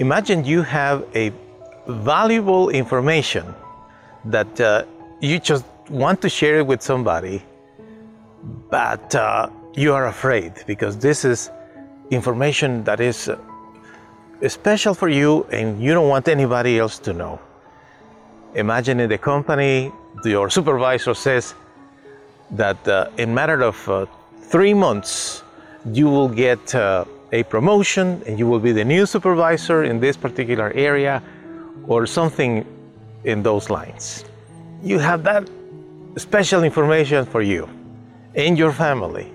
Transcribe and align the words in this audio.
Imagine 0.00 0.46
you 0.46 0.62
have 0.62 1.04
a 1.14 1.30
valuable 1.86 2.70
information 2.70 3.44
that 4.24 4.58
uh, 4.58 4.86
you 5.20 5.38
just 5.38 5.66
want 5.90 6.22
to 6.22 6.28
share 6.30 6.60
it 6.60 6.66
with 6.66 6.80
somebody, 6.80 7.42
but 8.70 9.14
uh, 9.14 9.50
you 9.74 9.92
are 9.92 10.06
afraid 10.06 10.54
because 10.66 10.96
this 10.96 11.26
is 11.26 11.50
information 12.10 12.82
that 12.84 12.98
is 12.98 13.28
uh, 13.28 13.36
special 14.48 14.94
for 14.94 15.10
you 15.10 15.44
and 15.52 15.82
you 15.82 15.92
don't 15.92 16.08
want 16.08 16.28
anybody 16.28 16.78
else 16.78 16.98
to 17.00 17.12
know. 17.12 17.38
Imagine 18.54 19.00
in 19.00 19.10
the 19.10 19.18
company, 19.18 19.92
your 20.24 20.48
supervisor 20.48 21.12
says 21.12 21.54
that 22.52 22.88
uh, 22.88 23.10
in 23.18 23.34
matter 23.34 23.60
of 23.60 23.76
uh, 23.86 24.06
three 24.44 24.72
months, 24.72 25.42
you 25.92 26.08
will 26.08 26.30
get 26.30 26.74
uh, 26.74 27.04
a 27.32 27.42
promotion 27.44 28.22
and 28.26 28.38
you 28.38 28.46
will 28.46 28.58
be 28.58 28.72
the 28.72 28.84
new 28.84 29.06
supervisor 29.06 29.84
in 29.84 30.00
this 30.00 30.16
particular 30.16 30.72
area 30.74 31.22
or 31.86 32.06
something 32.06 32.66
in 33.24 33.42
those 33.42 33.70
lines. 33.70 34.24
You 34.82 34.98
have 34.98 35.22
that 35.24 35.48
special 36.16 36.64
information 36.64 37.24
for 37.24 37.42
you 37.42 37.68
and 38.34 38.58
your 38.58 38.72
family. 38.72 39.30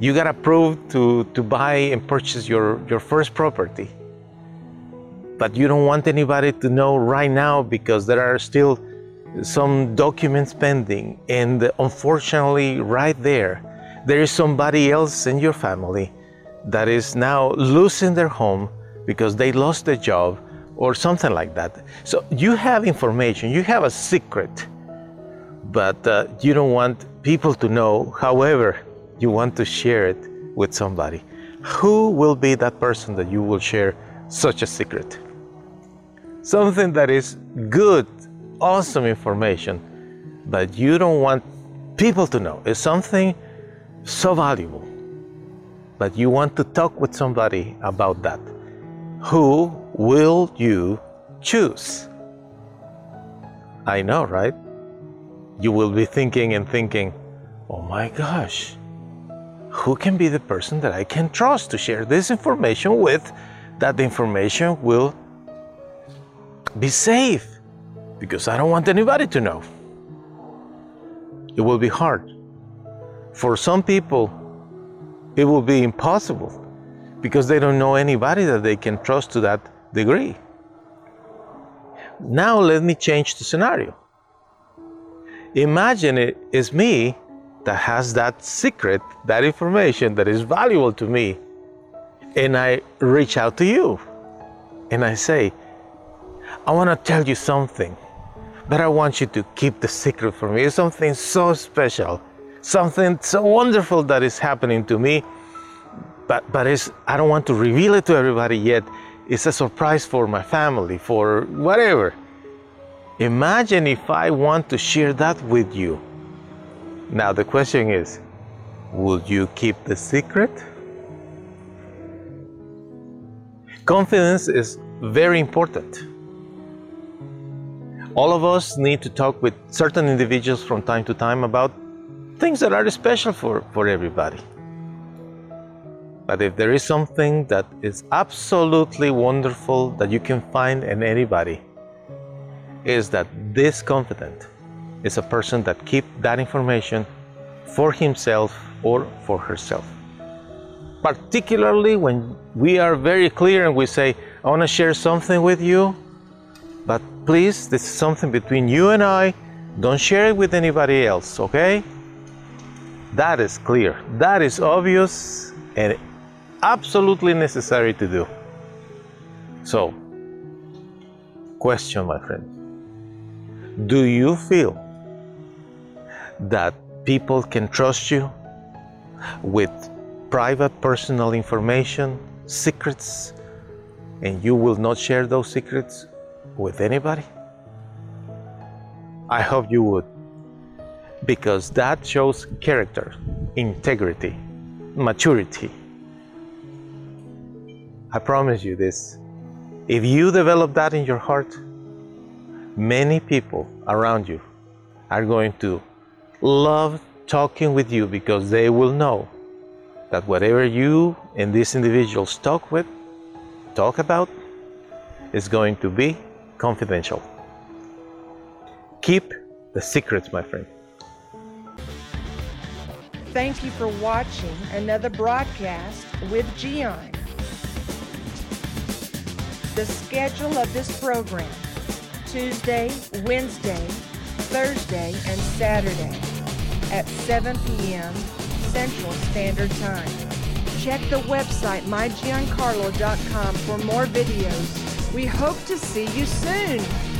You 0.00 0.14
got 0.14 0.26
approved 0.26 0.90
to, 0.92 1.24
to 1.34 1.42
buy 1.42 1.74
and 1.74 2.06
purchase 2.06 2.48
your, 2.48 2.80
your 2.88 3.00
first 3.00 3.34
property. 3.34 3.88
But 5.38 5.54
you 5.54 5.68
don't 5.68 5.84
want 5.84 6.06
anybody 6.06 6.52
to 6.52 6.70
know 6.70 6.96
right 6.96 7.30
now 7.30 7.62
because 7.62 8.06
there 8.06 8.20
are 8.20 8.38
still 8.38 8.78
some 9.42 9.94
documents 9.94 10.54
pending. 10.54 11.18
And 11.28 11.70
unfortunately, 11.78 12.80
right 12.80 13.20
there, 13.22 13.62
there 14.06 14.20
is 14.20 14.30
somebody 14.30 14.90
else 14.90 15.26
in 15.26 15.38
your 15.38 15.52
family 15.52 16.12
that 16.66 16.88
is 16.88 17.14
now 17.14 17.52
losing 17.52 18.14
their 18.14 18.28
home 18.28 18.68
because 19.06 19.36
they 19.36 19.52
lost 19.52 19.84
their 19.84 19.96
job 19.96 20.38
or 20.76 20.94
something 20.94 21.32
like 21.32 21.54
that. 21.54 21.84
So 22.04 22.24
you 22.30 22.54
have 22.56 22.84
information, 22.84 23.50
you 23.50 23.62
have 23.62 23.84
a 23.84 23.90
secret, 23.90 24.66
but 25.70 26.06
uh, 26.06 26.26
you 26.40 26.54
don't 26.54 26.72
want 26.72 27.06
people 27.22 27.54
to 27.54 27.68
know. 27.68 28.10
However, 28.20 28.80
you 29.18 29.30
want 29.30 29.56
to 29.56 29.64
share 29.64 30.08
it 30.08 30.18
with 30.54 30.74
somebody. 30.74 31.22
Who 31.62 32.10
will 32.10 32.36
be 32.36 32.54
that 32.56 32.78
person 32.78 33.16
that 33.16 33.30
you 33.30 33.42
will 33.42 33.58
share 33.58 33.94
such 34.28 34.62
a 34.62 34.66
secret? 34.66 35.18
Something 36.42 36.92
that 36.92 37.10
is 37.10 37.36
good, 37.70 38.06
awesome 38.60 39.04
information, 39.04 39.80
but 40.46 40.76
you 40.76 40.98
don't 40.98 41.20
want 41.20 41.42
people 41.96 42.26
to 42.28 42.38
know. 42.38 42.62
It's 42.64 42.78
something 42.78 43.34
so 44.04 44.34
valuable 44.34 44.85
but 45.98 46.16
you 46.16 46.30
want 46.30 46.56
to 46.56 46.64
talk 46.64 46.98
with 47.00 47.14
somebody 47.14 47.76
about 47.82 48.22
that. 48.22 48.40
Who 49.20 49.72
will 49.94 50.52
you 50.56 51.00
choose? 51.40 52.08
I 53.86 54.02
know, 54.02 54.24
right? 54.24 54.54
You 55.60 55.72
will 55.72 55.90
be 55.90 56.04
thinking 56.04 56.54
and 56.54 56.68
thinking, 56.68 57.14
oh 57.70 57.82
my 57.82 58.08
gosh, 58.10 58.76
who 59.70 59.96
can 59.96 60.16
be 60.16 60.28
the 60.28 60.40
person 60.40 60.80
that 60.80 60.92
I 60.92 61.04
can 61.04 61.30
trust 61.30 61.70
to 61.70 61.78
share 61.78 62.04
this 62.04 62.30
information 62.30 62.98
with? 62.98 63.32
That 63.78 63.96
the 63.96 64.02
information 64.02 64.80
will 64.82 65.14
be 66.78 66.88
safe 66.88 67.46
because 68.18 68.48
I 68.48 68.56
don't 68.56 68.70
want 68.70 68.88
anybody 68.88 69.26
to 69.28 69.40
know. 69.40 69.62
It 71.56 71.60
will 71.60 71.78
be 71.78 71.88
hard. 71.88 72.32
For 73.32 73.56
some 73.56 73.82
people, 73.82 74.30
it 75.36 75.44
will 75.44 75.62
be 75.62 75.82
impossible 75.82 76.50
because 77.20 77.46
they 77.46 77.58
don't 77.58 77.78
know 77.78 77.94
anybody 77.94 78.44
that 78.44 78.62
they 78.62 78.76
can 78.76 79.02
trust 79.02 79.30
to 79.32 79.40
that 79.40 79.60
degree. 79.92 80.34
Now, 82.20 82.58
let 82.58 82.82
me 82.82 82.94
change 82.94 83.36
the 83.36 83.44
scenario. 83.44 83.94
Imagine 85.54 86.18
it 86.18 86.38
is 86.52 86.72
me 86.72 87.16
that 87.64 87.76
has 87.76 88.14
that 88.14 88.42
secret, 88.42 89.02
that 89.26 89.44
information 89.44 90.14
that 90.14 90.28
is 90.28 90.42
valuable 90.42 90.92
to 90.94 91.06
me, 91.06 91.38
and 92.36 92.56
I 92.56 92.80
reach 93.00 93.36
out 93.36 93.56
to 93.58 93.64
you 93.64 93.98
and 94.90 95.04
I 95.04 95.14
say, 95.14 95.52
I 96.66 96.72
want 96.72 96.90
to 96.90 96.96
tell 96.96 97.26
you 97.26 97.34
something, 97.34 97.96
but 98.68 98.80
I 98.80 98.88
want 98.88 99.20
you 99.20 99.26
to 99.28 99.42
keep 99.54 99.80
the 99.80 99.88
secret 99.88 100.32
from 100.32 100.54
me. 100.54 100.62
It's 100.62 100.76
something 100.76 101.14
so 101.14 101.54
special 101.54 102.20
something 102.66 103.16
so 103.22 103.42
wonderful 103.42 104.02
that 104.02 104.22
is 104.24 104.38
happening 104.38 104.84
to 104.84 104.98
me, 104.98 105.22
but, 106.26 106.50
but 106.50 106.66
it's, 106.66 106.90
I 107.06 107.16
don't 107.16 107.28
want 107.28 107.46
to 107.46 107.54
reveal 107.54 107.94
it 107.94 108.06
to 108.06 108.16
everybody 108.16 108.58
yet. 108.58 108.82
It's 109.28 109.46
a 109.46 109.52
surprise 109.52 110.04
for 110.04 110.26
my 110.26 110.42
family, 110.42 110.98
for 110.98 111.42
whatever. 111.42 112.12
Imagine 113.20 113.86
if 113.86 114.10
I 114.10 114.30
want 114.30 114.68
to 114.70 114.78
share 114.78 115.12
that 115.14 115.40
with 115.42 115.74
you. 115.74 116.00
Now, 117.10 117.32
the 117.32 117.44
question 117.44 117.90
is 117.90 118.18
will 118.92 119.22
you 119.22 119.46
keep 119.54 119.76
the 119.84 119.94
secret? 119.94 120.50
Confidence 123.84 124.48
is 124.48 124.78
very 125.00 125.38
important. 125.38 126.04
All 128.16 128.32
of 128.32 128.44
us 128.44 128.76
need 128.76 129.02
to 129.02 129.10
talk 129.10 129.40
with 129.40 129.54
certain 129.70 130.08
individuals 130.08 130.64
from 130.64 130.82
time 130.82 131.04
to 131.04 131.14
time 131.14 131.44
about 131.44 131.72
things 132.38 132.60
that 132.60 132.72
are 132.72 132.88
special 132.90 133.32
for, 133.32 133.64
for 133.72 133.88
everybody. 133.88 134.38
But 136.26 136.42
if 136.42 136.56
there 136.56 136.72
is 136.72 136.82
something 136.82 137.46
that 137.46 137.66
is 137.82 138.04
absolutely 138.12 139.10
wonderful 139.10 139.90
that 139.92 140.10
you 140.10 140.20
can 140.20 140.42
find 140.50 140.82
in 140.84 141.02
anybody, 141.02 141.60
is 142.84 143.08
that 143.10 143.26
this 143.54 143.80
confident 143.80 144.48
is 145.02 145.18
a 145.18 145.22
person 145.22 145.62
that 145.64 145.84
keep 145.86 146.04
that 146.20 146.38
information 146.38 147.06
for 147.64 147.92
himself 147.92 148.58
or 148.82 149.06
for 149.24 149.38
herself. 149.38 149.86
Particularly 151.02 151.96
when 151.96 152.36
we 152.54 152.78
are 152.78 152.96
very 152.96 153.30
clear 153.30 153.66
and 153.66 153.74
we 153.76 153.86
say, 153.86 154.16
I 154.44 154.50
want 154.50 154.62
to 154.62 154.68
share 154.68 154.94
something 154.94 155.42
with 155.42 155.60
you, 155.60 155.94
but 156.86 157.00
please, 157.24 157.68
this 157.68 157.82
is 157.82 157.90
something 157.90 158.30
between 158.30 158.68
you 158.68 158.90
and 158.90 159.02
I. 159.02 159.34
Don't 159.78 160.00
share 160.00 160.28
it 160.28 160.36
with 160.36 160.54
anybody 160.54 161.06
else, 161.06 161.38
okay? 161.38 161.82
That 163.16 163.40
is 163.40 163.56
clear. 163.56 163.96
That 164.18 164.42
is 164.42 164.60
obvious 164.60 165.52
and 165.74 165.96
absolutely 166.62 167.32
necessary 167.32 167.94
to 167.94 168.06
do. 168.06 168.26
So, 169.64 169.94
question, 171.58 172.04
my 172.04 172.18
friend. 172.18 172.44
Do 173.88 174.04
you 174.04 174.36
feel 174.36 174.76
that 176.40 176.74
people 177.06 177.42
can 177.42 177.68
trust 177.68 178.10
you 178.10 178.30
with 179.42 179.72
private 180.28 180.78
personal 180.82 181.32
information, 181.32 182.18
secrets, 182.44 183.32
and 184.20 184.44
you 184.44 184.54
will 184.54 184.76
not 184.76 184.98
share 184.98 185.26
those 185.26 185.50
secrets 185.50 186.06
with 186.58 186.82
anybody? 186.82 187.24
I 189.30 189.40
hope 189.40 189.70
you 189.70 189.82
would 189.84 190.04
because 191.26 191.70
that 191.70 192.06
shows 192.06 192.46
character, 192.60 193.14
integrity, 193.56 194.36
maturity. 194.94 195.70
I 198.12 198.18
promise 198.18 198.62
you 198.62 198.76
this. 198.76 199.18
If 199.88 200.04
you 200.04 200.32
develop 200.32 200.74
that 200.74 200.94
in 200.94 201.04
your 201.04 201.18
heart, 201.18 201.58
many 202.76 203.20
people 203.20 203.68
around 203.88 204.28
you 204.28 204.40
are 205.10 205.24
going 205.24 205.52
to 205.60 205.82
love 206.40 207.00
talking 207.26 207.74
with 207.74 207.90
you 207.92 208.06
because 208.06 208.50
they 208.50 208.70
will 208.70 208.92
know 208.92 209.28
that 210.10 210.26
whatever 210.26 210.64
you 210.64 211.16
and 211.36 211.52
these 211.52 211.74
individuals 211.74 212.38
talk 212.38 212.70
with, 212.70 212.86
talk 213.74 213.98
about, 213.98 214.28
is 215.32 215.48
going 215.48 215.76
to 215.76 215.90
be 215.90 216.16
confidential. 216.58 217.22
Keep 219.02 219.34
the 219.74 219.82
secrets, 219.82 220.32
my 220.32 220.42
friend. 220.42 220.66
Thank 223.36 223.62
you 223.62 223.70
for 223.72 223.88
watching 223.88 224.56
another 224.72 225.10
broadcast 225.10 226.06
with 226.30 226.46
Gian. 226.56 227.12
the 229.74 229.84
schedule 229.84 230.56
of 230.56 230.72
this 230.72 230.98
program 230.98 231.46
Tuesday, 232.24 232.90
Wednesday, 233.26 233.86
Thursday, 234.48 235.12
and 235.26 235.38
Saturday 235.38 236.18
at 236.90 237.06
7 237.06 237.58
p.m. 237.58 238.14
Central 238.72 239.12
Standard 239.12 239.70
Time. 239.72 240.08
Check 240.78 241.02
the 241.10 241.20
website 241.28 241.82
mygiancarlo.com 241.82 243.54
for 243.54 243.76
more 243.84 244.06
videos. 244.06 245.12
We 245.12 245.26
hope 245.26 245.62
to 245.66 245.76
see 245.76 246.06
you 246.18 246.24
soon. 246.24 247.15